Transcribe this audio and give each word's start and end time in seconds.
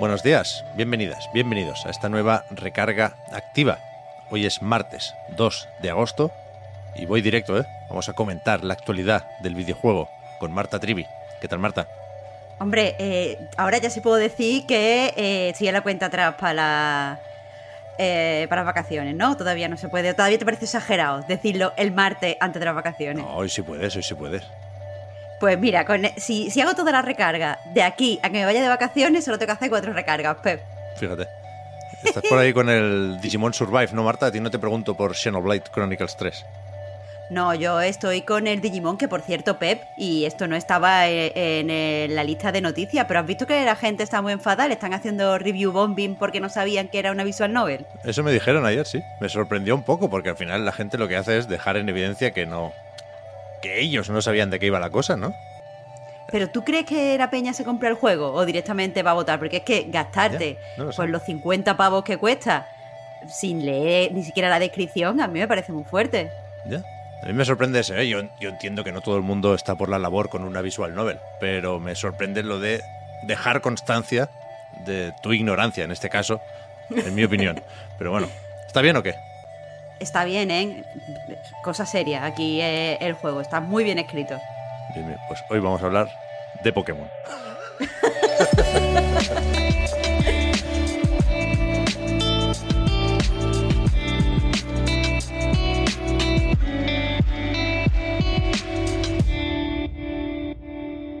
Buenos 0.00 0.22
días, 0.22 0.64
bienvenidas, 0.76 1.28
bienvenidos 1.34 1.84
a 1.84 1.90
esta 1.90 2.08
nueva 2.08 2.46
recarga 2.50 3.18
activa. 3.32 3.80
Hoy 4.30 4.46
es 4.46 4.62
martes 4.62 5.14
2 5.36 5.68
de 5.82 5.90
agosto 5.90 6.32
y 6.94 7.04
voy 7.04 7.20
directo, 7.20 7.58
¿eh? 7.60 7.66
Vamos 7.90 8.08
a 8.08 8.14
comentar 8.14 8.64
la 8.64 8.72
actualidad 8.72 9.28
del 9.42 9.54
videojuego 9.54 10.08
con 10.38 10.52
Marta 10.52 10.80
Trivi. 10.80 11.04
¿Qué 11.42 11.48
tal, 11.48 11.58
Marta? 11.58 11.86
Hombre, 12.60 12.96
eh, 12.98 13.46
ahora 13.58 13.76
ya 13.76 13.90
sí 13.90 14.00
puedo 14.00 14.16
decir 14.16 14.64
que 14.64 15.12
eh, 15.18 15.52
sigue 15.54 15.70
la 15.70 15.82
cuenta 15.82 16.06
atrás 16.06 16.34
para, 16.40 16.54
la, 16.54 17.20
eh, 17.98 18.46
para 18.48 18.62
las 18.62 18.74
vacaciones, 18.74 19.14
¿no? 19.14 19.36
Todavía 19.36 19.68
no 19.68 19.76
se 19.76 19.90
puede. 19.90 20.14
Todavía 20.14 20.38
te 20.38 20.46
parece 20.46 20.64
exagerado 20.64 21.20
decirlo 21.28 21.74
el 21.76 21.92
martes 21.92 22.38
antes 22.40 22.58
de 22.58 22.64
las 22.64 22.74
vacaciones. 22.74 23.22
No, 23.22 23.36
hoy 23.36 23.50
sí 23.50 23.60
puedes, 23.60 23.94
hoy 23.94 24.02
sí 24.02 24.14
puedes. 24.14 24.44
Pues 25.40 25.58
mira, 25.58 25.86
con, 25.86 26.02
si, 26.18 26.50
si 26.50 26.60
hago 26.60 26.74
toda 26.74 26.92
la 26.92 27.00
recarga 27.00 27.58
de 27.72 27.82
aquí 27.82 28.20
a 28.22 28.28
que 28.28 28.38
me 28.38 28.44
vaya 28.44 28.60
de 28.60 28.68
vacaciones, 28.68 29.24
solo 29.24 29.38
tengo 29.38 29.48
que 29.48 29.52
hacer 29.54 29.70
cuatro 29.70 29.92
recargas, 29.94 30.36
Pep. 30.36 30.60
Fíjate. 30.96 31.26
Estás 32.04 32.22
por 32.28 32.38
ahí 32.38 32.52
con 32.52 32.68
el 32.68 33.18
Digimon 33.20 33.54
Survive, 33.54 33.88
¿no, 33.92 34.02
Marta? 34.02 34.26
A 34.26 34.32
ti 34.32 34.38
no 34.38 34.50
te 34.50 34.58
pregunto 34.58 34.94
por 34.94 35.14
Xenoblade 35.14 35.64
Chronicles 35.72 36.16
3. 36.16 36.44
No, 37.30 37.54
yo 37.54 37.80
estoy 37.80 38.22
con 38.22 38.48
el 38.48 38.60
Digimon, 38.60 38.98
que 38.98 39.06
por 39.06 39.22
cierto, 39.22 39.58
Pep, 39.58 39.80
y 39.96 40.24
esto 40.24 40.48
no 40.48 40.56
estaba 40.56 41.08
eh, 41.08 41.32
en, 41.34 41.70
en 41.70 42.14
la 42.14 42.24
lista 42.24 42.50
de 42.50 42.60
noticias, 42.60 43.06
pero 43.06 43.20
has 43.20 43.26
visto 43.26 43.46
que 43.46 43.64
la 43.64 43.76
gente 43.76 44.02
está 44.02 44.20
muy 44.20 44.32
enfadada, 44.32 44.66
le 44.66 44.74
están 44.74 44.92
haciendo 44.94 45.38
review 45.38 45.70
bombing 45.72 46.16
porque 46.16 46.40
no 46.40 46.48
sabían 46.48 46.88
que 46.88 46.98
era 46.98 47.12
una 47.12 47.22
visual 47.22 47.52
novel. 47.52 47.86
Eso 48.04 48.22
me 48.24 48.32
dijeron 48.32 48.66
ayer, 48.66 48.84
sí. 48.84 49.00
Me 49.20 49.28
sorprendió 49.28 49.74
un 49.74 49.84
poco 49.84 50.10
porque 50.10 50.30
al 50.30 50.36
final 50.36 50.64
la 50.64 50.72
gente 50.72 50.98
lo 50.98 51.06
que 51.06 51.16
hace 51.16 51.38
es 51.38 51.48
dejar 51.48 51.76
en 51.76 51.88
evidencia 51.88 52.32
que 52.32 52.46
no. 52.46 52.72
Que 53.60 53.80
ellos 53.80 54.08
no 54.10 54.20
sabían 54.22 54.50
de 54.50 54.58
qué 54.58 54.66
iba 54.66 54.80
la 54.80 54.90
cosa, 54.90 55.16
¿no? 55.16 55.34
Pero 56.30 56.48
¿tú 56.48 56.62
crees 56.64 56.86
que 56.86 57.18
la 57.18 57.28
peña 57.30 57.52
se 57.52 57.64
compra 57.64 57.88
el 57.88 57.96
juego 57.96 58.32
o 58.32 58.46
directamente 58.46 59.02
va 59.02 59.10
a 59.10 59.14
votar? 59.14 59.38
Porque 59.38 59.58
es 59.58 59.62
que 59.64 59.86
gastarte 59.88 60.54
Ya, 60.54 60.76
no 60.78 60.84
lo 60.84 60.92
sé. 60.92 60.96
pues 60.96 61.10
los 61.10 61.22
50 61.24 61.76
pavos 61.76 62.04
que 62.04 62.18
cuesta 62.18 62.68
sin 63.28 63.64
leer 63.66 64.12
ni 64.12 64.22
siquiera 64.22 64.48
la 64.48 64.58
descripción, 64.58 65.20
a 65.20 65.26
mí 65.26 65.40
me 65.40 65.48
parece 65.48 65.72
muy 65.72 65.84
fuerte. 65.84 66.30
Ya. 66.66 66.82
A 67.22 67.26
mí 67.26 67.32
me 67.34 67.44
sorprende 67.44 67.80
eso, 67.80 67.94
¿eh? 67.96 68.08
yo, 68.08 68.22
yo 68.40 68.48
entiendo 68.48 68.82
que 68.82 68.92
no 68.92 69.02
todo 69.02 69.16
el 69.16 69.22
mundo 69.22 69.54
está 69.54 69.74
por 69.74 69.90
la 69.90 69.98
labor 69.98 70.30
con 70.30 70.42
una 70.44 70.62
visual 70.62 70.94
novel, 70.94 71.18
pero 71.38 71.78
me 71.78 71.94
sorprende 71.94 72.42
lo 72.42 72.58
de 72.60 72.80
dejar 73.24 73.60
constancia 73.60 74.30
de 74.86 75.12
tu 75.22 75.34
ignorancia, 75.34 75.84
en 75.84 75.90
este 75.90 76.08
caso, 76.08 76.40
en 76.88 77.14
mi 77.14 77.24
opinión. 77.24 77.60
Pero 77.98 78.12
bueno, 78.12 78.28
¿está 78.66 78.80
bien 78.80 78.96
o 78.96 79.02
qué? 79.02 79.16
Está 80.00 80.24
bien, 80.24 80.50
¿eh? 80.50 80.82
Cosa 81.62 81.84
seria, 81.84 82.24
aquí 82.24 82.60
eh, 82.62 82.96
el 83.02 83.12
juego, 83.12 83.42
está 83.42 83.60
muy 83.60 83.84
bien 83.84 83.98
escrito. 83.98 84.38
Pues 85.28 85.44
hoy 85.50 85.60
vamos 85.60 85.82
a 85.82 85.86
hablar 85.86 86.08
de 86.64 86.72
Pokémon. 86.72 87.08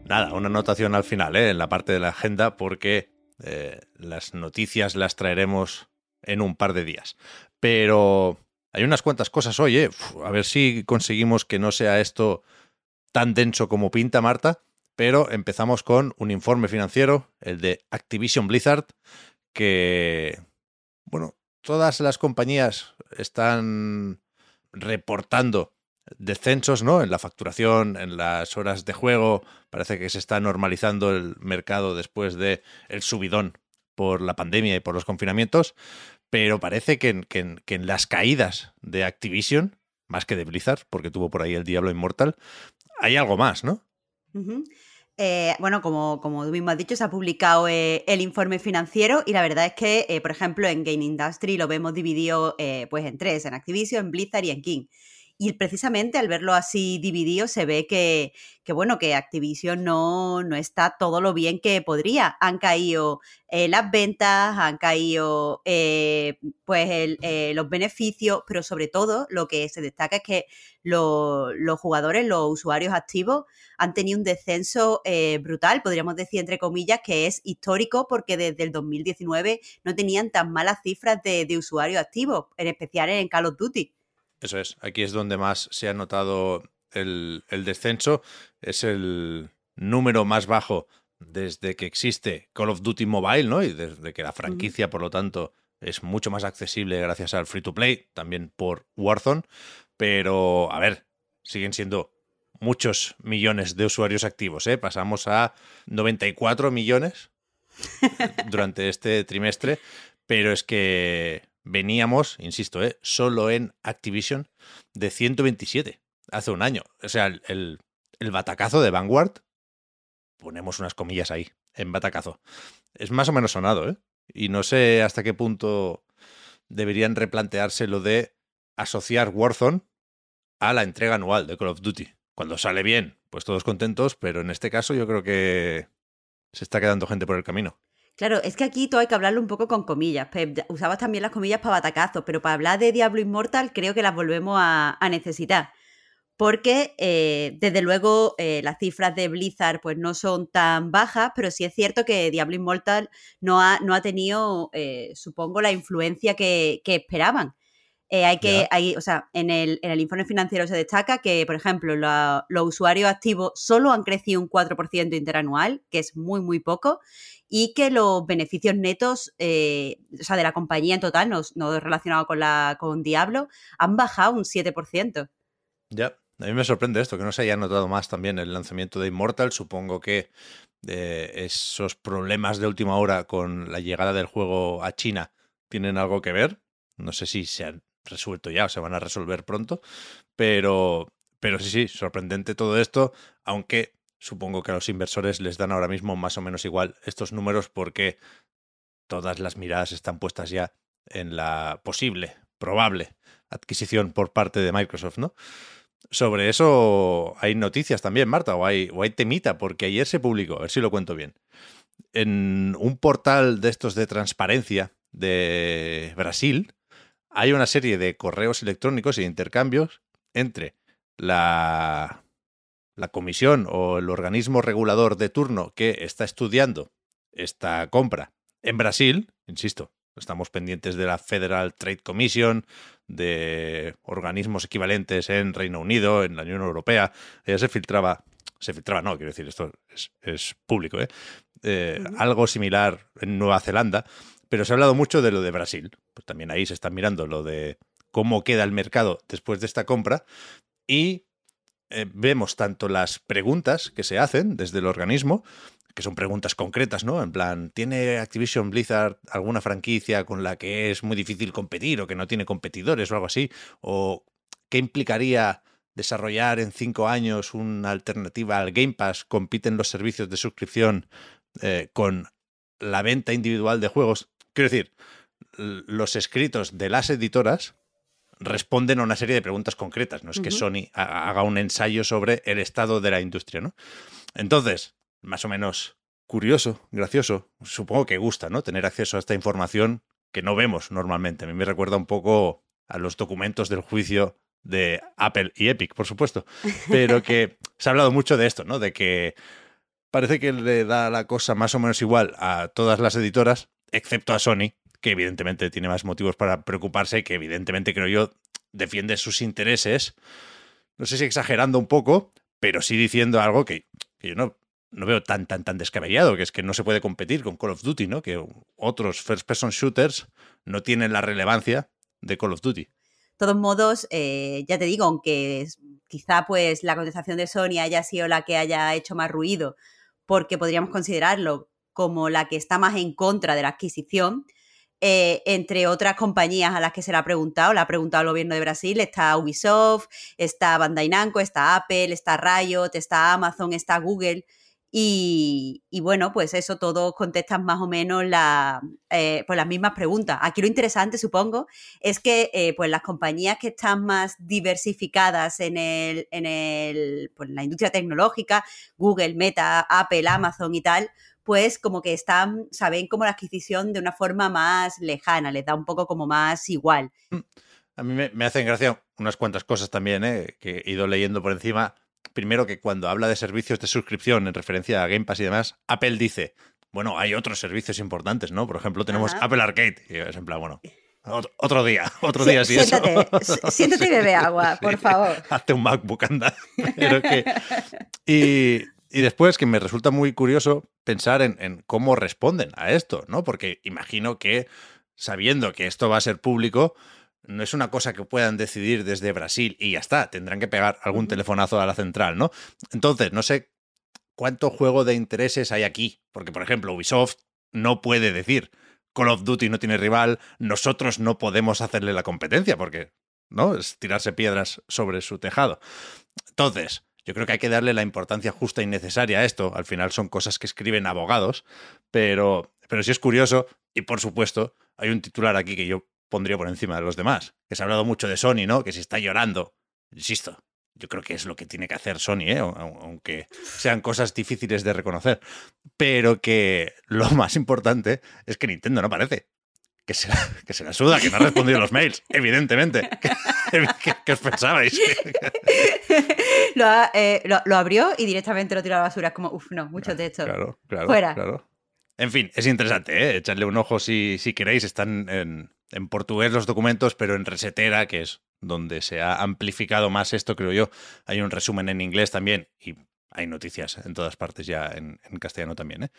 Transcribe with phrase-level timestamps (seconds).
[0.06, 1.50] Nada, una anotación al final, ¿eh?
[1.50, 3.12] en la parte de la agenda, porque
[3.44, 5.88] eh, las noticias las traeremos
[6.22, 7.16] en un par de días.
[7.60, 8.38] Pero
[8.72, 9.90] hay unas cuantas cosas hoy, ¿eh?
[10.24, 12.42] A ver si conseguimos que no sea esto
[13.12, 14.62] tan denso como pinta Marta,
[14.96, 18.86] pero empezamos con un informe financiero, el de Activision Blizzard,
[19.52, 20.40] que,
[21.04, 24.20] bueno, todas las compañías están
[24.72, 25.72] reportando
[26.18, 27.02] descensos, ¿no?
[27.02, 31.94] En la facturación, en las horas de juego, parece que se está normalizando el mercado
[31.94, 33.58] después de el subidón
[33.94, 35.74] por la pandemia y por los confinamientos,
[36.30, 39.76] pero parece que en, las caídas de Activision,
[40.06, 42.36] más que de Blizzard, porque tuvo por ahí el Diablo Inmortal,
[43.00, 43.84] hay algo más, ¿no?
[45.16, 49.22] Eh, bueno, como, como tú mismo has dicho, se ha publicado eh, el informe financiero
[49.26, 52.86] y la verdad es que, eh, por ejemplo, en Game Industry lo vemos dividido eh,
[52.88, 54.86] pues en tres, en Activision, en Blizzard y en King.
[55.42, 58.34] Y precisamente al verlo así dividido se ve que,
[58.74, 62.36] bueno, que Activision no, no está todo lo bien que podría.
[62.42, 68.86] Han caído eh, las ventas, han caído eh, pues el- eh, los beneficios, pero sobre
[68.88, 70.44] todo lo que se destaca es que
[70.82, 73.44] lo- los jugadores, los usuarios activos,
[73.78, 78.62] han tenido un descenso eh, brutal, podríamos decir entre comillas, que es histórico porque desde
[78.64, 83.46] el 2019 no tenían tan malas cifras de, de usuarios activos, en especial en Call
[83.46, 83.94] of Duty.
[84.40, 86.62] Eso es, aquí es donde más se ha notado
[86.92, 88.22] el, el descenso.
[88.60, 90.86] Es el número más bajo
[91.18, 93.62] desde que existe Call of Duty Mobile, ¿no?
[93.62, 97.62] Y desde que la franquicia, por lo tanto, es mucho más accesible gracias al free
[97.62, 99.42] to play, también por Warzone.
[99.96, 101.06] Pero, a ver,
[101.42, 102.10] siguen siendo
[102.58, 104.78] muchos millones de usuarios activos, ¿eh?
[104.78, 105.54] Pasamos a
[105.86, 107.30] 94 millones
[108.50, 109.78] durante este trimestre,
[110.26, 112.98] pero es que veníamos, insisto, ¿eh?
[113.02, 114.48] solo en Activision
[114.94, 116.00] de 127
[116.30, 116.82] hace un año.
[117.02, 117.78] O sea, el, el,
[118.18, 119.42] el batacazo de Vanguard,
[120.38, 122.40] ponemos unas comillas ahí, en batacazo.
[122.94, 123.96] Es más o menos sonado, ¿eh?
[124.32, 126.04] Y no sé hasta qué punto
[126.68, 128.36] deberían replantearse lo de
[128.76, 129.82] asociar Warzone
[130.60, 132.14] a la entrega anual de Call of Duty.
[132.34, 135.88] Cuando sale bien, pues todos contentos, pero en este caso yo creo que
[136.52, 137.78] se está quedando gente por el camino.
[138.20, 140.28] Claro, es que aquí todo hay que hablarlo un poco con comillas.
[140.28, 140.58] Pep.
[140.68, 144.14] Usabas también las comillas para batacazos, pero para hablar de Diablo Immortal creo que las
[144.14, 145.70] volvemos a, a necesitar.
[146.36, 151.50] Porque, eh, desde luego, eh, las cifras de Blizzard pues, no son tan bajas, pero
[151.50, 156.34] sí es cierto que Diablo Immortal no ha, no ha tenido, eh, supongo, la influencia
[156.36, 157.54] que, que esperaban.
[158.12, 161.46] Eh, hay que, hay, o sea, en el, en el, informe financiero se destaca que,
[161.46, 166.58] por ejemplo, los usuarios activos solo han crecido un 4% interanual, que es muy, muy
[166.58, 166.98] poco,
[167.48, 171.78] y que los beneficios netos, eh, o sea, de la compañía en total, no, no
[171.78, 173.46] relacionado con, la, con Diablo,
[173.78, 175.30] han bajado un 7%.
[175.90, 178.98] Ya, a mí me sorprende esto, que no se haya notado más también el lanzamiento
[178.98, 179.52] de Immortal.
[179.52, 180.30] Supongo que
[180.88, 185.32] eh, esos problemas de última hora con la llegada del juego a China
[185.68, 186.60] tienen algo que ver.
[186.96, 189.80] No sé si se han resuelto ya o se van a resolver pronto.
[190.36, 193.12] Pero, pero sí, sí, sorprendente todo esto,
[193.44, 197.32] aunque supongo que a los inversores les dan ahora mismo más o menos igual estos
[197.32, 198.18] números porque
[199.06, 200.74] todas las miradas están puestas ya
[201.06, 203.16] en la posible, probable
[203.48, 205.34] adquisición por parte de Microsoft, ¿no?
[206.10, 210.56] Sobre eso hay noticias también, Marta, o hay, o hay temita, porque ayer se publicó,
[210.56, 211.34] a ver si lo cuento bien,
[212.12, 216.72] en un portal de estos de transparencia de Brasil,
[217.30, 220.02] hay una serie de correos electrónicos y de intercambios
[220.34, 220.74] entre
[221.16, 222.24] la,
[222.96, 226.92] la comisión o el organismo regulador de turno que está estudiando
[227.32, 228.32] esta compra
[228.62, 232.66] en Brasil, insisto, estamos pendientes de la Federal Trade Commission,
[233.06, 237.12] de organismos equivalentes en Reino Unido, en la Unión Europea,
[237.46, 238.24] ya se filtraba,
[238.58, 239.72] se filtraba, no, quiero decir, esto
[240.20, 241.08] es, público, ¿eh?
[241.62, 244.04] Eh, algo similar en Nueva Zelanda,
[244.50, 245.90] pero se ha hablado mucho de lo de Brasil.
[246.12, 247.78] Pues también ahí se está mirando lo de
[248.10, 250.26] cómo queda el mercado después de esta compra
[250.86, 251.24] y
[251.88, 255.44] eh, vemos tanto las preguntas que se hacen desde el organismo,
[255.94, 257.22] que son preguntas concretas, ¿no?
[257.22, 262.08] En plan, ¿tiene Activision Blizzard alguna franquicia con la que es muy difícil competir o
[262.08, 263.50] que no tiene competidores o algo así?
[263.80, 264.24] ¿O
[264.68, 265.62] qué implicaría
[265.94, 269.24] desarrollar en cinco años una alternativa al Game Pass?
[269.24, 271.08] ¿Compiten los servicios de suscripción
[271.62, 272.26] eh, con
[272.80, 274.28] la venta individual de juegos?
[274.60, 274.92] Quiero decir,
[275.56, 277.76] los escritos de las editoras
[278.40, 280.22] responden a una serie de preguntas concretas.
[280.22, 283.74] No es que Sony haga un ensayo sobre el estado de la industria, ¿no?
[284.34, 288.60] Entonces, más o menos curioso, gracioso, supongo que gusta, ¿no?
[288.60, 291.46] Tener acceso a esta información que no vemos normalmente.
[291.46, 295.94] A mí me recuerda un poco a los documentos del juicio de Apple y Epic,
[295.94, 296.44] por supuesto.
[296.90, 298.78] Pero que se ha hablado mucho de esto, ¿no?
[298.78, 299.36] De que
[300.10, 304.32] parece que le da la cosa más o menos igual a todas las editoras excepto
[304.32, 308.30] a Sony, que evidentemente tiene más motivos para preocuparse, que evidentemente creo yo
[308.72, 310.14] defiende sus intereses,
[310.96, 313.86] no sé si exagerando un poco, pero sí diciendo algo que,
[314.20, 314.56] yo no,
[314.90, 317.70] no veo tan, tan, tan descabellado, que es que no se puede competir con Call
[317.70, 318.22] of Duty, ¿no?
[318.22, 318.44] Que
[318.76, 320.28] otros first-person shooters
[320.64, 321.90] no tienen la relevancia
[322.20, 322.82] de Call of Duty.
[322.84, 322.90] De
[323.46, 325.66] todos modos, eh, ya te digo, aunque
[326.08, 329.76] quizá pues la contestación de Sony haya sido la que haya hecho más ruido,
[330.26, 331.69] porque podríamos considerarlo
[332.00, 334.46] como la que está más en contra de la adquisición.
[335.02, 338.28] Eh, entre otras compañías a las que se le ha preguntado, le ha preguntado el
[338.30, 340.06] gobierno de Brasil, está Ubisoft,
[340.38, 344.46] está Bandai Namco, está Apple, está Riot, está Amazon, está Google.
[344.92, 348.80] Y, bueno, pues eso todos contestan más o menos la,
[349.10, 350.38] eh, pues las mismas preguntas.
[350.42, 351.66] Aquí lo interesante, supongo,
[352.00, 357.50] es que eh, pues las compañías que están más diversificadas en, el, en, el, pues
[357.50, 358.64] la industria tecnológica,
[358.96, 361.10] Google, Meta, Apple, Amazon y tal,
[361.50, 365.74] pues como que están, saben como la adquisición de una forma más lejana, les da
[365.74, 367.10] un poco como más igual.
[367.30, 367.38] Mm.
[367.96, 370.56] A mí me, hacen gracia unas cuantas cosas también, ¿eh?
[370.60, 371.96] que he ido leyendo por encima.
[372.34, 375.76] Primero que cuando habla de servicios de suscripción en referencia a Game Pass y demás,
[375.88, 376.54] Apple dice,
[376.92, 378.68] bueno, hay otros servicios importantes, ¿no?
[378.68, 379.96] Por ejemplo, tenemos Apple Arcade.
[380.08, 380.80] Y es en plan, bueno,
[381.56, 382.78] otro, día, otro día, sí.
[382.78, 383.26] Siéntate,
[383.72, 385.42] siéntate y bebe agua, por favor.
[385.50, 386.54] Hazte un MacBook, anda.
[388.24, 393.44] Y, y después que me resulta muy curioso pensar en, cómo responden a esto, ¿no?
[393.44, 394.68] Porque imagino que
[395.16, 396.94] sabiendo que esto va a ser público,
[397.42, 400.98] no es una cosa que puedan decidir desde Brasil y ya está, tendrán que pegar
[401.02, 402.52] algún telefonazo a la central, ¿no?
[402.92, 403.70] Entonces, no sé
[404.36, 407.36] cuánto juego de intereses hay aquí, porque por ejemplo Ubisoft
[407.72, 408.70] no puede decir
[409.12, 413.12] Call of Duty no tiene rival, nosotros no podemos hacerle la competencia, porque,
[413.48, 413.74] ¿no?
[413.74, 415.80] Es tirarse piedras sobre su tejado.
[416.48, 419.72] Entonces, yo creo que hay que darle la importancia justa y necesaria a esto.
[419.74, 421.64] Al final son cosas que escriben abogados,
[422.10, 426.56] pero, pero sí es curioso y por supuesto hay un titular aquí que yo pondría
[426.56, 428.84] por encima de los demás, que se ha hablado mucho de Sony, ¿no?
[428.84, 429.74] Que si está llorando,
[430.12, 430.62] insisto,
[430.94, 432.58] yo creo que es lo que tiene que hacer Sony, ¿eh?
[432.58, 435.40] aunque sean cosas difíciles de reconocer.
[435.96, 439.48] Pero que lo más importante es que Nintendo no aparece
[440.10, 443.08] que se, la, que se la suda, que no ha respondido los mails, evidentemente.
[444.24, 445.00] ¿Qué, os pensabais?
[447.12, 449.28] Eh, lo, abrió y directamente lo tiró a la basura.
[449.28, 450.44] Es como, uff, no, mucho texto.
[450.44, 451.06] Claro, claro.
[451.06, 451.34] Fuera.
[451.34, 451.68] Claro.
[452.16, 453.36] En fin, es interesante, ¿eh?
[453.36, 454.84] echarle un ojo si, si queréis.
[454.84, 460.10] Están en, en portugués los documentos, pero en resetera, que es donde se ha amplificado
[460.10, 460.90] más esto, creo yo.
[461.26, 462.96] Hay un resumen en inglés también y
[463.30, 466.04] hay noticias en todas partes ya en, castellano también.
[466.04, 466.10] ¿eh?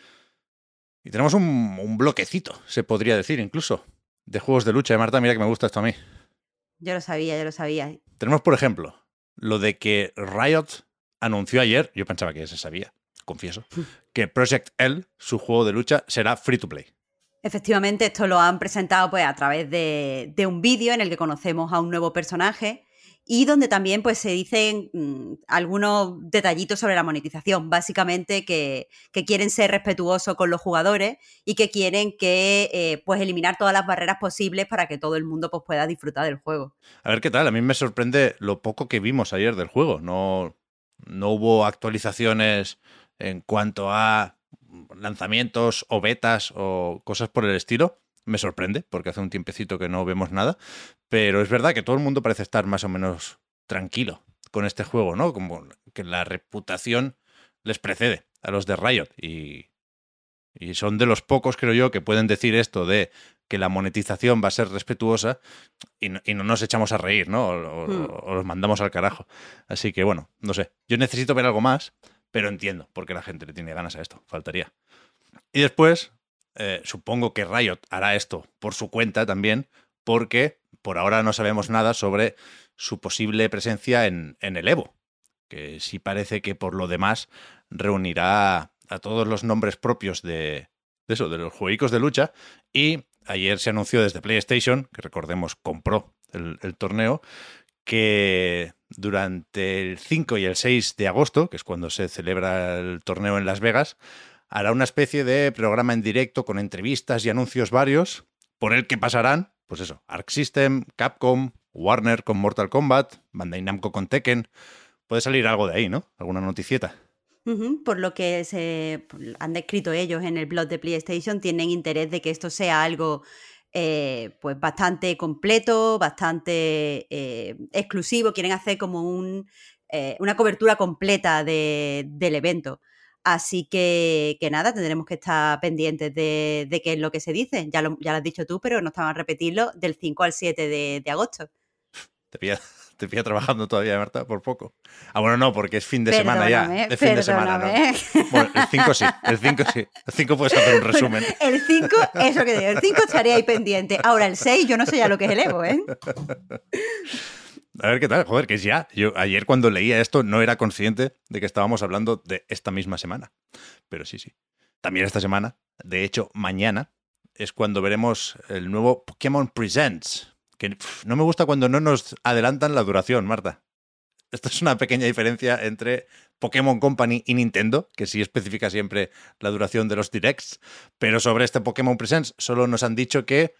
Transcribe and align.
Y 1.04 1.10
tenemos 1.10 1.34
un, 1.34 1.78
un, 1.80 1.98
bloquecito, 1.98 2.60
se 2.66 2.84
podría 2.84 3.16
decir 3.16 3.40
incluso, 3.40 3.84
de 4.24 4.38
juegos 4.38 4.64
de 4.64 4.72
lucha. 4.72 4.96
Marta, 4.96 5.20
mira 5.20 5.34
que 5.34 5.40
me 5.40 5.46
gusta 5.46 5.66
esto 5.66 5.80
a 5.80 5.82
mí. 5.82 5.94
Yo 6.78 6.94
lo 6.94 7.00
sabía, 7.00 7.36
yo 7.38 7.44
lo 7.44 7.52
sabía. 7.52 7.96
Tenemos, 8.18 8.42
por 8.42 8.54
ejemplo, 8.54 8.94
lo 9.36 9.58
de 9.58 9.78
que 9.78 10.12
Riot 10.16 10.66
anunció 11.20 11.60
ayer, 11.60 11.90
yo 11.94 12.04
pensaba 12.04 12.32
que 12.32 12.40
ya 12.40 12.46
se 12.46 12.56
sabía, 12.56 12.94
confieso, 13.24 13.64
que 14.12 14.28
Project 14.28 14.70
L, 14.78 15.04
su 15.18 15.38
juego 15.38 15.64
de 15.64 15.72
lucha, 15.72 16.04
será 16.08 16.36
free 16.36 16.58
to 16.58 16.68
play. 16.68 16.86
Efectivamente, 17.42 18.06
esto 18.06 18.28
lo 18.28 18.38
han 18.38 18.60
presentado 18.60 19.10
pues, 19.10 19.24
a 19.24 19.34
través 19.34 19.68
de, 19.68 20.32
un 20.46 20.62
vídeo 20.62 20.92
en 20.92 21.00
el 21.00 21.08
que 21.08 21.16
conocemos 21.16 21.72
a 21.72 21.80
un 21.80 21.90
nuevo 21.90 22.12
personaje 22.12 22.84
y 23.24 23.44
donde 23.44 23.68
también 23.68 24.02
pues, 24.02 24.18
se 24.18 24.30
dicen 24.30 24.90
mm, 24.92 25.34
algunos 25.46 26.18
detallitos 26.22 26.80
sobre 26.80 26.94
la 26.94 27.02
monetización. 27.02 27.70
Básicamente 27.70 28.44
que, 28.44 28.88
quieren 29.26 29.50
ser 29.50 29.70
respetuosos 29.70 30.34
con 30.34 30.50
los 30.50 30.60
jugadores 30.60 31.18
y 31.44 31.54
que 31.54 31.70
quieren 31.70 32.16
que 32.18 32.70
eh, 32.72 33.02
pues, 33.04 33.20
eliminar 33.20 33.56
todas 33.58 33.72
las 33.72 33.86
barreras 33.86 34.16
posibles 34.20 34.66
para 34.66 34.88
que 34.88 34.98
todo 34.98 35.16
el 35.16 35.24
mundo 35.24 35.50
pues, 35.50 35.62
pueda 35.64 35.86
disfrutar 35.86 36.24
del 36.24 36.36
juego. 36.36 36.74
A 37.04 37.10
ver 37.10 37.20
qué 37.20 37.30
tal. 37.30 37.46
A 37.46 37.52
mí 37.52 37.60
me 37.60 37.74
sorprende 37.74 38.34
lo 38.38 38.60
poco 38.60 38.88
que 38.88 39.00
vimos 39.00 39.32
ayer 39.32 39.54
del 39.54 39.68
juego. 39.68 40.00
No, 40.00 40.56
no 41.06 41.30
hubo 41.30 41.64
actualizaciones 41.64 42.78
en 43.18 43.40
cuanto 43.40 43.90
a 43.90 44.36
lanzamientos 44.96 45.86
o 45.88 46.00
betas 46.00 46.52
o 46.56 47.02
cosas 47.04 47.28
por 47.28 47.44
el 47.44 47.54
estilo. 47.54 47.98
Me 48.24 48.38
sorprende, 48.38 48.82
porque 48.88 49.10
hace 49.10 49.20
un 49.20 49.30
tiempecito 49.30 49.78
que 49.78 49.88
no 49.88 50.04
vemos 50.04 50.30
nada. 50.30 50.56
Pero 51.12 51.42
es 51.42 51.50
verdad 51.50 51.74
que 51.74 51.82
todo 51.82 51.94
el 51.94 52.02
mundo 52.02 52.22
parece 52.22 52.42
estar 52.42 52.64
más 52.64 52.84
o 52.84 52.88
menos 52.88 53.38
tranquilo 53.66 54.22
con 54.50 54.64
este 54.64 54.82
juego, 54.82 55.14
¿no? 55.14 55.34
Como 55.34 55.66
que 55.92 56.04
la 56.04 56.24
reputación 56.24 57.16
les 57.64 57.78
precede 57.78 58.22
a 58.40 58.50
los 58.50 58.64
de 58.64 58.76
Riot. 58.76 59.08
Y, 59.20 59.66
y 60.54 60.72
son 60.72 60.96
de 60.96 61.04
los 61.04 61.20
pocos, 61.20 61.58
creo 61.58 61.74
yo, 61.74 61.90
que 61.90 62.00
pueden 62.00 62.28
decir 62.28 62.54
esto 62.54 62.86
de 62.86 63.10
que 63.46 63.58
la 63.58 63.68
monetización 63.68 64.40
va 64.42 64.48
a 64.48 64.52
ser 64.52 64.70
respetuosa 64.70 65.38
y 66.00 66.08
no, 66.08 66.44
nos 66.44 66.62
echamos 66.62 66.92
a 66.92 66.96
reír, 66.96 67.28
¿no? 67.28 67.48
O, 67.48 67.86
hmm. 67.86 68.08
o, 68.22 68.34
los 68.36 68.46
mandamos 68.46 68.80
al 68.80 68.90
carajo. 68.90 69.26
Así 69.68 69.92
que 69.92 70.04
bueno, 70.04 70.30
no 70.40 70.54
sé. 70.54 70.72
Yo 70.88 70.96
necesito 70.96 71.34
ver 71.34 71.44
algo 71.44 71.60
más 71.60 71.92
pero 72.30 72.48
entiendo 72.48 72.88
por 72.94 73.04
qué 73.04 73.12
la 73.12 73.20
gente 73.20 73.44
le 73.44 73.52
tiene 73.52 73.74
ganas 73.74 73.96
a 73.96 74.00
esto, 74.00 74.22
faltaría. 74.26 74.72
Y 75.52 75.60
después, 75.60 76.12
eh, 76.54 76.80
supongo 76.82 77.34
que 77.34 77.44
Riot 77.44 77.80
hará 77.90 78.16
esto 78.16 78.46
por 78.60 78.72
su 78.72 78.88
cuenta 78.88 79.26
también, 79.26 79.68
porque 80.02 80.61
por 80.82 80.98
ahora 80.98 81.22
no 81.22 81.32
sabemos 81.32 81.70
nada 81.70 81.94
sobre 81.94 82.36
su 82.76 83.00
posible 83.00 83.48
presencia 83.48 84.06
en, 84.06 84.36
el 84.40 84.68
Evo, 84.68 84.94
que 85.48 85.80
sí 85.80 85.98
parece 85.98 86.42
que 86.42 86.54
por 86.54 86.74
lo 86.74 86.88
demás 86.88 87.28
reunirá 87.70 88.72
a 88.88 88.98
todos 89.00 89.26
los 89.26 89.44
nombres 89.44 89.76
propios 89.76 90.22
de, 90.22 90.68
eso, 91.08 91.28
de 91.28 91.38
los 91.38 91.52
juegos 91.52 91.90
de 91.90 92.00
lucha, 92.00 92.32
y 92.72 93.04
ayer 93.26 93.58
se 93.58 93.70
anunció 93.70 94.02
desde 94.02 94.20
PlayStation, 94.20 94.88
que 94.92 95.02
recordemos 95.02 95.56
compró 95.56 96.14
el 96.32 96.76
torneo, 96.76 97.20
que 97.84 98.72
durante 98.90 99.80
el 99.82 99.98
5 99.98 100.38
y 100.38 100.44
el 100.44 100.56
6 100.56 100.96
de 100.96 101.08
agosto, 101.08 101.48
que 101.48 101.56
es 101.56 101.64
cuando 101.64 101.90
se 101.90 102.08
celebra 102.08 102.78
el 102.78 103.00
torneo 103.02 103.38
en 103.38 103.46
Las 103.46 103.60
Vegas, 103.60 103.96
hará 104.48 104.72
una 104.72 104.84
especie 104.84 105.24
de 105.24 105.50
programa 105.52 105.92
en 105.92 106.02
directo 106.02 106.44
con 106.44 106.58
entrevistas 106.58 107.24
y 107.24 107.30
anuncios 107.30 107.70
varios, 107.70 108.24
por 108.58 108.72
el 108.72 108.86
que 108.86 108.98
pasarán, 108.98 109.51
pues 109.72 109.80
eso, 109.80 110.02
Arc 110.06 110.28
System, 110.28 110.84
Capcom, 110.96 111.52
Warner 111.72 112.24
con 112.24 112.36
Mortal 112.36 112.68
Kombat, 112.68 113.14
Bandai 113.32 113.62
Namco 113.62 113.90
con 113.90 114.06
Tekken. 114.06 114.48
Puede 115.06 115.22
salir 115.22 115.46
algo 115.46 115.66
de 115.66 115.74
ahí, 115.74 115.88
¿no? 115.88 116.04
Alguna 116.18 116.42
noticieta. 116.42 116.94
Por 117.82 117.98
lo 117.98 118.12
que 118.12 118.44
se 118.44 119.06
han 119.40 119.54
descrito 119.54 119.92
ellos 119.92 120.24
en 120.24 120.36
el 120.36 120.44
blog 120.44 120.68
de 120.68 120.78
PlayStation, 120.78 121.40
tienen 121.40 121.70
interés 121.70 122.10
de 122.10 122.20
que 122.20 122.28
esto 122.28 122.50
sea 122.50 122.82
algo 122.82 123.22
eh, 123.72 124.36
pues 124.42 124.60
bastante 124.60 125.16
completo, 125.16 125.98
bastante 125.98 127.06
eh, 127.08 127.56
exclusivo, 127.72 128.34
quieren 128.34 128.52
hacer 128.52 128.76
como 128.76 129.00
un, 129.00 129.48
eh, 129.88 130.18
una 130.20 130.36
cobertura 130.36 130.76
completa 130.76 131.44
del 131.44 132.34
evento. 132.34 132.82
Así 133.24 133.64
que, 133.70 134.36
que, 134.40 134.50
nada, 134.50 134.74
tendremos 134.74 135.06
que 135.06 135.14
estar 135.14 135.60
pendientes 135.60 136.12
de, 136.14 136.80
qué 136.82 136.92
es 136.94 136.98
lo 136.98 137.12
que 137.12 137.20
se 137.20 137.32
dice. 137.32 137.68
Ya 137.72 137.82
lo, 137.82 137.96
ya 138.00 138.12
lo 138.12 138.18
has 138.18 138.22
dicho 138.22 138.46
tú, 138.46 138.60
pero 138.60 138.80
no 138.80 138.88
estamos 138.88 139.10
a 139.10 139.14
repetirlo, 139.14 139.70
del 139.74 139.94
5 139.94 140.22
al 140.22 140.32
7 140.32 140.68
de, 140.68 141.02
de 141.04 141.10
agosto. 141.10 141.48
Te 142.30 142.38
pillas 142.38 142.60
te 143.02 143.08
pilla 143.08 143.24
trabajando 143.24 143.66
todavía, 143.66 143.98
Marta, 143.98 144.24
por 144.24 144.42
poco. 144.42 144.74
Ah, 145.12 145.20
bueno, 145.20 145.36
no, 145.36 145.52
porque 145.52 145.78
es 145.78 145.84
fin 145.84 146.04
de 146.04 146.12
semana 146.12 146.48
ya. 146.48 146.86
Es 146.88 146.98
fin 146.98 147.16
de 147.16 147.22
semana, 147.22 147.58
¿no? 147.58 147.66
Bueno, 148.30 148.50
el 148.54 148.66
5 148.70 148.94
sí, 148.94 149.04
el 149.24 149.38
5 149.38 149.64
sí. 149.72 149.88
El 150.06 150.12
5 150.12 150.36
puedes 150.36 150.54
hacer 150.54 150.76
un 150.76 150.82
resumen. 150.92 151.24
el 151.40 151.60
5, 151.60 151.88
eso 152.14 152.44
que 152.44 152.58
digo, 152.58 152.70
el 152.70 152.78
5 152.78 153.02
estaría 153.04 153.34
ahí 153.34 153.42
pendiente. 153.42 153.98
Ahora 154.04 154.26
el 154.26 154.36
6, 154.36 154.68
yo 154.68 154.76
no 154.76 154.86
sé 154.86 154.98
ya 154.98 155.08
lo 155.08 155.18
que 155.18 155.24
es 155.24 155.30
el 155.32 155.40
Evo, 155.40 155.64
¿eh? 155.64 155.82
A 157.78 157.88
ver 157.88 158.00
qué 158.00 158.08
tal, 158.08 158.24
joder, 158.24 158.46
que 158.46 158.54
es 158.54 158.62
ya. 158.62 158.88
Yo 158.94 159.16
ayer 159.16 159.46
cuando 159.46 159.70
leía 159.70 160.00
esto 160.00 160.22
no 160.22 160.42
era 160.42 160.56
consciente 160.56 161.16
de 161.28 161.40
que 161.40 161.46
estábamos 161.46 161.82
hablando 161.82 162.22
de 162.24 162.44
esta 162.48 162.70
misma 162.70 162.98
semana. 162.98 163.32
Pero 163.88 164.04
sí, 164.04 164.18
sí. 164.18 164.34
También 164.80 165.06
esta 165.06 165.20
semana, 165.20 165.56
de 165.82 166.04
hecho, 166.04 166.30
mañana 166.34 166.92
es 167.34 167.52
cuando 167.52 167.80
veremos 167.80 168.36
el 168.48 168.70
nuevo 168.70 169.04
Pokémon 169.04 169.48
Presents, 169.48 170.32
no 171.04 171.16
me 171.16 171.22
gusta 171.22 171.46
cuando 171.46 171.68
no 171.68 171.80
nos 171.80 172.14
adelantan 172.22 172.74
la 172.74 172.84
duración, 172.84 173.26
Marta. 173.26 173.62
Esto 174.30 174.48
es 174.48 174.62
una 174.62 174.78
pequeña 174.78 175.06
diferencia 175.06 175.58
entre 175.62 176.06
Pokémon 176.38 176.80
Company 176.80 177.22
y 177.26 177.34
Nintendo, 177.34 177.90
que 177.96 178.06
sí 178.06 178.20
especifica 178.20 178.70
siempre 178.70 179.10
la 179.40 179.50
duración 179.50 179.88
de 179.88 179.96
los 179.96 180.10
directs, 180.10 180.60
pero 180.98 181.20
sobre 181.20 181.44
este 181.44 181.60
Pokémon 181.60 181.98
Presents 181.98 182.34
solo 182.38 182.66
nos 182.66 182.82
han 182.82 182.94
dicho 182.94 183.26
que 183.26 183.54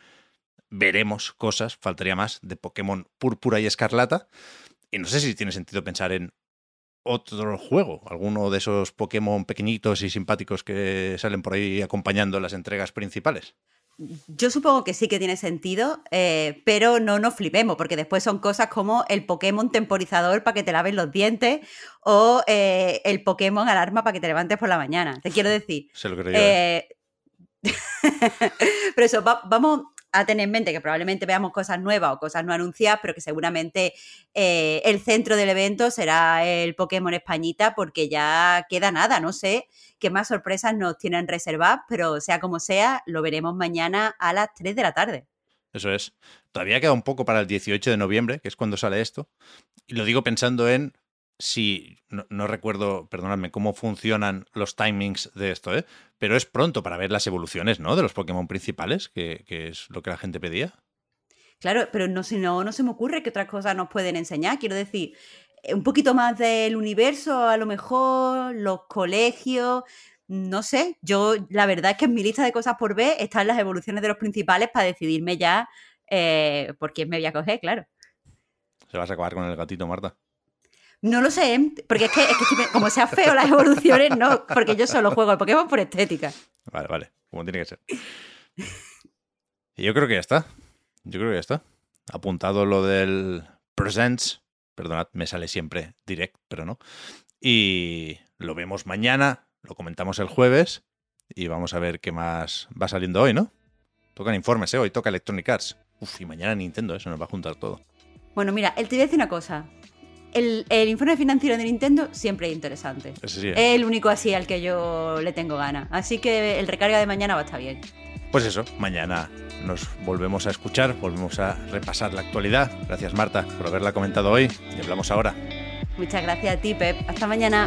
veremos 0.73 1.33
cosas, 1.33 1.77
faltaría 1.77 2.17
más, 2.17 2.41
de 2.43 2.57
Pokémon 2.57 3.07
Púrpura 3.19 3.61
y 3.61 3.67
Escarlata. 3.67 4.29
Y 4.91 4.99
no 4.99 5.07
sé 5.07 5.21
si 5.21 5.35
tiene 5.35 5.53
sentido 5.53 5.85
pensar 5.85 6.13
en 6.13 6.33
otro 7.05 7.59
juego, 7.59 8.03
alguno 8.07 8.51
de 8.51 8.59
esos 8.59 8.93
Pokémon 8.93 9.45
pequeñitos 9.45 10.03
y 10.03 10.11
simpáticos 10.11 10.65
que 10.65 11.17
salen 11.19 11.43
por 11.43 11.55
ahí 11.55 11.83
acompañando 11.83 12.41
las 12.41 12.53
entregas 12.53 12.93
principales. 12.93 13.55
Yo 14.27 14.51
supongo 14.51 14.85
que 14.85 14.95
sí 14.95 15.07
que 15.07 15.19
tiene 15.19 15.37
sentido, 15.37 16.03
eh, 16.11 16.63
pero 16.65 16.99
no 16.99 17.19
nos 17.19 17.35
flipemos, 17.35 17.77
porque 17.77 17.97
después 17.97 18.23
son 18.23 18.39
cosas 18.39 18.69
como 18.69 19.05
el 19.09 19.27
Pokémon 19.27 19.71
temporizador 19.71 20.43
para 20.43 20.55
que 20.55 20.63
te 20.63 20.73
laves 20.73 20.95
los 20.95 21.11
dientes 21.13 21.61
o 22.01 22.43
eh, 22.47 23.03
el 23.05 23.23
Pokémon 23.23 23.69
alarma 23.69 24.03
para 24.03 24.15
que 24.15 24.21
te 24.21 24.29
levantes 24.29 24.59
por 24.59 24.69
la 24.69 24.79
mañana. 24.79 25.21
Te 25.21 25.31
quiero 25.31 25.51
decir. 25.51 25.89
Se 25.93 26.09
lo 26.09 26.17
creo. 26.17 26.33
Eh, 26.35 26.89
pero 28.95 29.05
eso, 29.05 29.23
vamos 29.23 29.83
a 30.13 30.27
tener 30.27 30.45
en 30.45 30.51
mente 30.51 30.73
que 30.73 30.81
probablemente 30.81 31.27
veamos 31.27 31.53
cosas 31.53 31.81
nuevas 31.81 32.13
o 32.13 32.19
cosas 32.19 32.45
no 32.45 32.53
anunciadas, 32.53 33.01
pero 33.01 33.15
que 33.15 33.21
seguramente 33.21 33.95
el 34.35 35.01
centro 35.01 35.37
del 35.37 35.49
evento 35.49 35.91
será 35.91 36.45
el 36.45 36.75
Pokémon 36.75 37.15
Españita, 37.15 37.75
porque 37.75 38.09
ya 38.09 38.67
queda 38.69 38.93
nada, 38.93 39.21
no 39.21 39.33
sé 39.33 39.69
qué 39.99 40.11
más 40.11 40.29
sorpresas 40.29 40.75
nos 40.77 40.99
tienen 40.99 41.29
reservadas, 41.29 41.81
pero 41.89 42.21
sea 42.21 42.41
como 42.41 42.61
sea, 42.61 43.03
lo 43.07 43.23
veremos 43.23 43.55
mañana 43.55 44.15
a 44.19 44.33
las 44.33 44.53
3 44.55 44.77
de 44.77 44.83
la 44.83 44.93
tarde. 44.93 45.27
Eso 45.73 45.91
es. 45.91 46.13
Todavía 46.51 46.81
queda 46.81 46.93
un 46.93 47.03
poco 47.03 47.25
para 47.25 47.41
el 47.41 47.47
18 47.47 47.91
de 47.91 47.97
noviembre, 47.97 48.41
que 48.41 48.49
es 48.49 48.57
cuando 48.57 48.77
sale 48.77 49.01
esto. 49.01 49.31
Y 49.87 49.95
lo 49.95 50.05
digo 50.05 50.23
pensando 50.23 50.69
en 50.69 50.93
si, 51.39 51.99
no, 52.09 52.47
recuerdo, 52.47 53.09
perdonadme, 53.09 53.51
cómo 53.51 53.73
funcionan 53.73 54.47
los 54.53 54.77
timings 54.77 55.31
de 55.35 55.51
esto, 55.51 55.77
¿eh? 55.77 55.85
pero 56.19 56.37
es 56.37 56.47
pronto 56.47 56.83
para 56.83 56.97
ver 56.97 57.11
las 57.11 57.27
evoluciones, 57.27 57.81
¿no? 57.81 57.97
De 57.97 58.03
los 58.03 58.13
Pokémon 58.13 58.47
principales, 58.47 59.09
que, 59.09 59.45
que 59.47 59.69
es 59.69 59.87
lo 59.91 60.03
que 60.03 60.11
la 60.11 60.17
gente 60.17 60.41
pedía. 60.41 60.75
Claro, 61.59 61.89
pero 61.93 62.09
no, 62.09 62.23
si 62.23 62.39
no, 62.39 62.65
no 62.65 62.73
se 62.73 62.83
me 62.83 62.91
ocurre 62.91 63.23
que 63.23 63.31
otras 63.31 63.47
cosas 63.47 63.77
nos 63.77 63.89
pueden 63.89 64.17
enseñar. 64.17 64.59
Quiero 64.59 64.75
decir, 64.75 65.17
eh, 65.63 65.75
un 65.75 65.83
poquito 65.83 66.15
más 66.15 66.37
del 66.39 66.77
universo, 66.77 67.49
a 67.49 67.57
lo 67.57 67.67
mejor, 67.67 68.55
los 68.55 68.87
colegios, 68.89 69.85
no 70.27 70.63
sé, 70.63 70.99
yo 71.03 71.35
la 71.51 71.67
verdad 71.67 71.93
es 71.93 71.97
que 71.99 72.07
en 72.07 72.15
mi 72.15 72.23
lista 72.23 72.45
de 72.45 72.53
cosas 72.53 72.77
por 72.79 72.95
ver 72.95 73.17
están 73.19 73.47
las 73.47 73.59
evoluciones 73.59 74.03
de 74.03 74.09
los 74.09 74.17
principales 74.17 74.71
para 74.73 74.87
decidirme 74.87 75.37
ya 75.37 75.69
eh, 76.09 76.73
por 76.79 76.93
quién 76.93 77.09
me 77.09 77.19
voy 77.19 77.27
a 77.27 77.33
coger, 77.33 77.61
claro. 77.61 77.87
¿Se 78.91 78.99
vas 78.99 79.11
a 79.11 79.15
acabar 79.15 79.35
con 79.35 79.45
el 79.45 79.57
gatito, 79.57 79.87
Marta? 79.87 80.17
No 81.03 81.21
lo 81.21 81.33
sé, 81.33 81.73
porque 81.89 82.05
es 82.05 82.13
que, 82.13 82.25
como 82.73 82.89
sea 82.89 83.09
feo 83.09 83.35
las 83.35 83.51
evoluciones, 83.51 84.17
no, 84.17 84.47
porque 84.47 84.77
yo 84.77 84.87
solo 84.87 85.11
juego 85.11 85.33
al 85.33 85.39
Pokémon 85.39 85.67
por 85.67 85.81
estética. 85.81 86.33
Vale, 86.71 86.87
vale, 86.87 87.13
como 87.29 87.45
tiene 87.45 87.59
que 87.59 87.65
ser. 87.65 87.81
Y 89.75 89.83
yo 89.83 89.93
creo 89.95 90.07
que 90.07 90.15
ya 90.15 90.21
está. 90.21 90.47
Yo 91.03 91.19
creo 91.19 91.31
que 91.31 91.37
ya 91.37 91.41
está. 91.41 91.63
Apuntado 92.13 92.67
lo 92.67 92.85
del 92.85 93.43
Presents, 93.75 94.43
Perdonad, 94.77 95.09
me 95.13 95.27
sale 95.27 95.49
siempre 95.49 95.95
direct, 96.07 96.37
pero 96.47 96.65
no. 96.65 96.79
Y 97.41 98.19
lo 98.39 98.55
vemos 98.55 98.87
mañana, 98.87 99.49
lo 99.63 99.75
comentamos 99.75 100.21
el 100.21 100.29
jueves 100.29 100.85
y 101.29 101.49
vamos 101.49 101.75
a 101.75 101.81
ver 101.81 101.99
qué 101.99 102.13
más 102.13 102.69
va 102.81 102.87
saliendo 102.87 103.23
hoy, 103.23 103.35
¿no? 103.35 103.51
Tocan 104.15 104.37
informes, 104.37 104.73
¿eh? 104.75 104.79
Hoy 104.79 104.91
toca 104.91 105.09
Electronic 105.09 105.49
Arts. 105.49 105.77
Uf, 105.99 106.21
y 106.21 106.27
mañana 106.27 106.55
Nintendo, 106.55 106.95
eso 106.95 107.11
nos 107.11 107.21
va 107.21 107.25
a 107.25 107.29
juntar 107.29 107.57
todo. 107.57 107.81
Bueno, 108.35 108.53
mira, 108.53 108.73
él 108.77 108.89
te 108.89 108.97
voy 108.97 109.03
a 109.03 109.07
decir 109.07 109.19
una 109.19 109.29
cosa. 109.29 109.67
El, 110.33 110.65
el 110.69 110.89
informe 110.89 111.17
financiero 111.17 111.57
de 111.57 111.65
Nintendo 111.65 112.09
siempre 112.13 112.49
es 112.49 112.55
interesante. 112.55 113.13
Es 113.23 113.39
el 113.43 113.85
único 113.85 114.09
así 114.09 114.35
al 114.35 114.47
que 114.47 114.63
yo 114.63 115.21
le 115.21 115.33
tengo 115.33 115.57
ganas. 115.57 115.89
Así 115.91 116.19
que 116.19 116.59
el 116.59 116.67
recarga 116.67 116.99
de 116.99 117.07
mañana 117.07 117.35
va 117.35 117.43
a 117.43 117.45
estar 117.45 117.61
bien. 117.61 117.81
Pues 118.31 118.47
eso, 118.47 118.65
mañana 118.79 119.29
nos 119.67 119.89
volvemos 120.05 120.47
a 120.47 120.51
escuchar, 120.51 120.95
volvemos 120.95 121.39
a 121.39 121.55
repasar 121.71 122.15
la 122.15 122.23
actualidad. 122.23 122.71
Gracias 122.89 123.13
Marta 123.13 123.47
por 123.59 123.67
haberla 123.67 123.93
comentado 123.93 124.31
hoy 124.31 124.51
y 124.77 124.81
hablamos 124.81 125.11
ahora. 125.11 125.35
Muchas 125.99 126.23
gracias 126.23 126.57
a 126.57 126.61
ti, 126.61 126.75
Pep. 126.75 126.97
Hasta 127.09 127.27
mañana. 127.27 127.67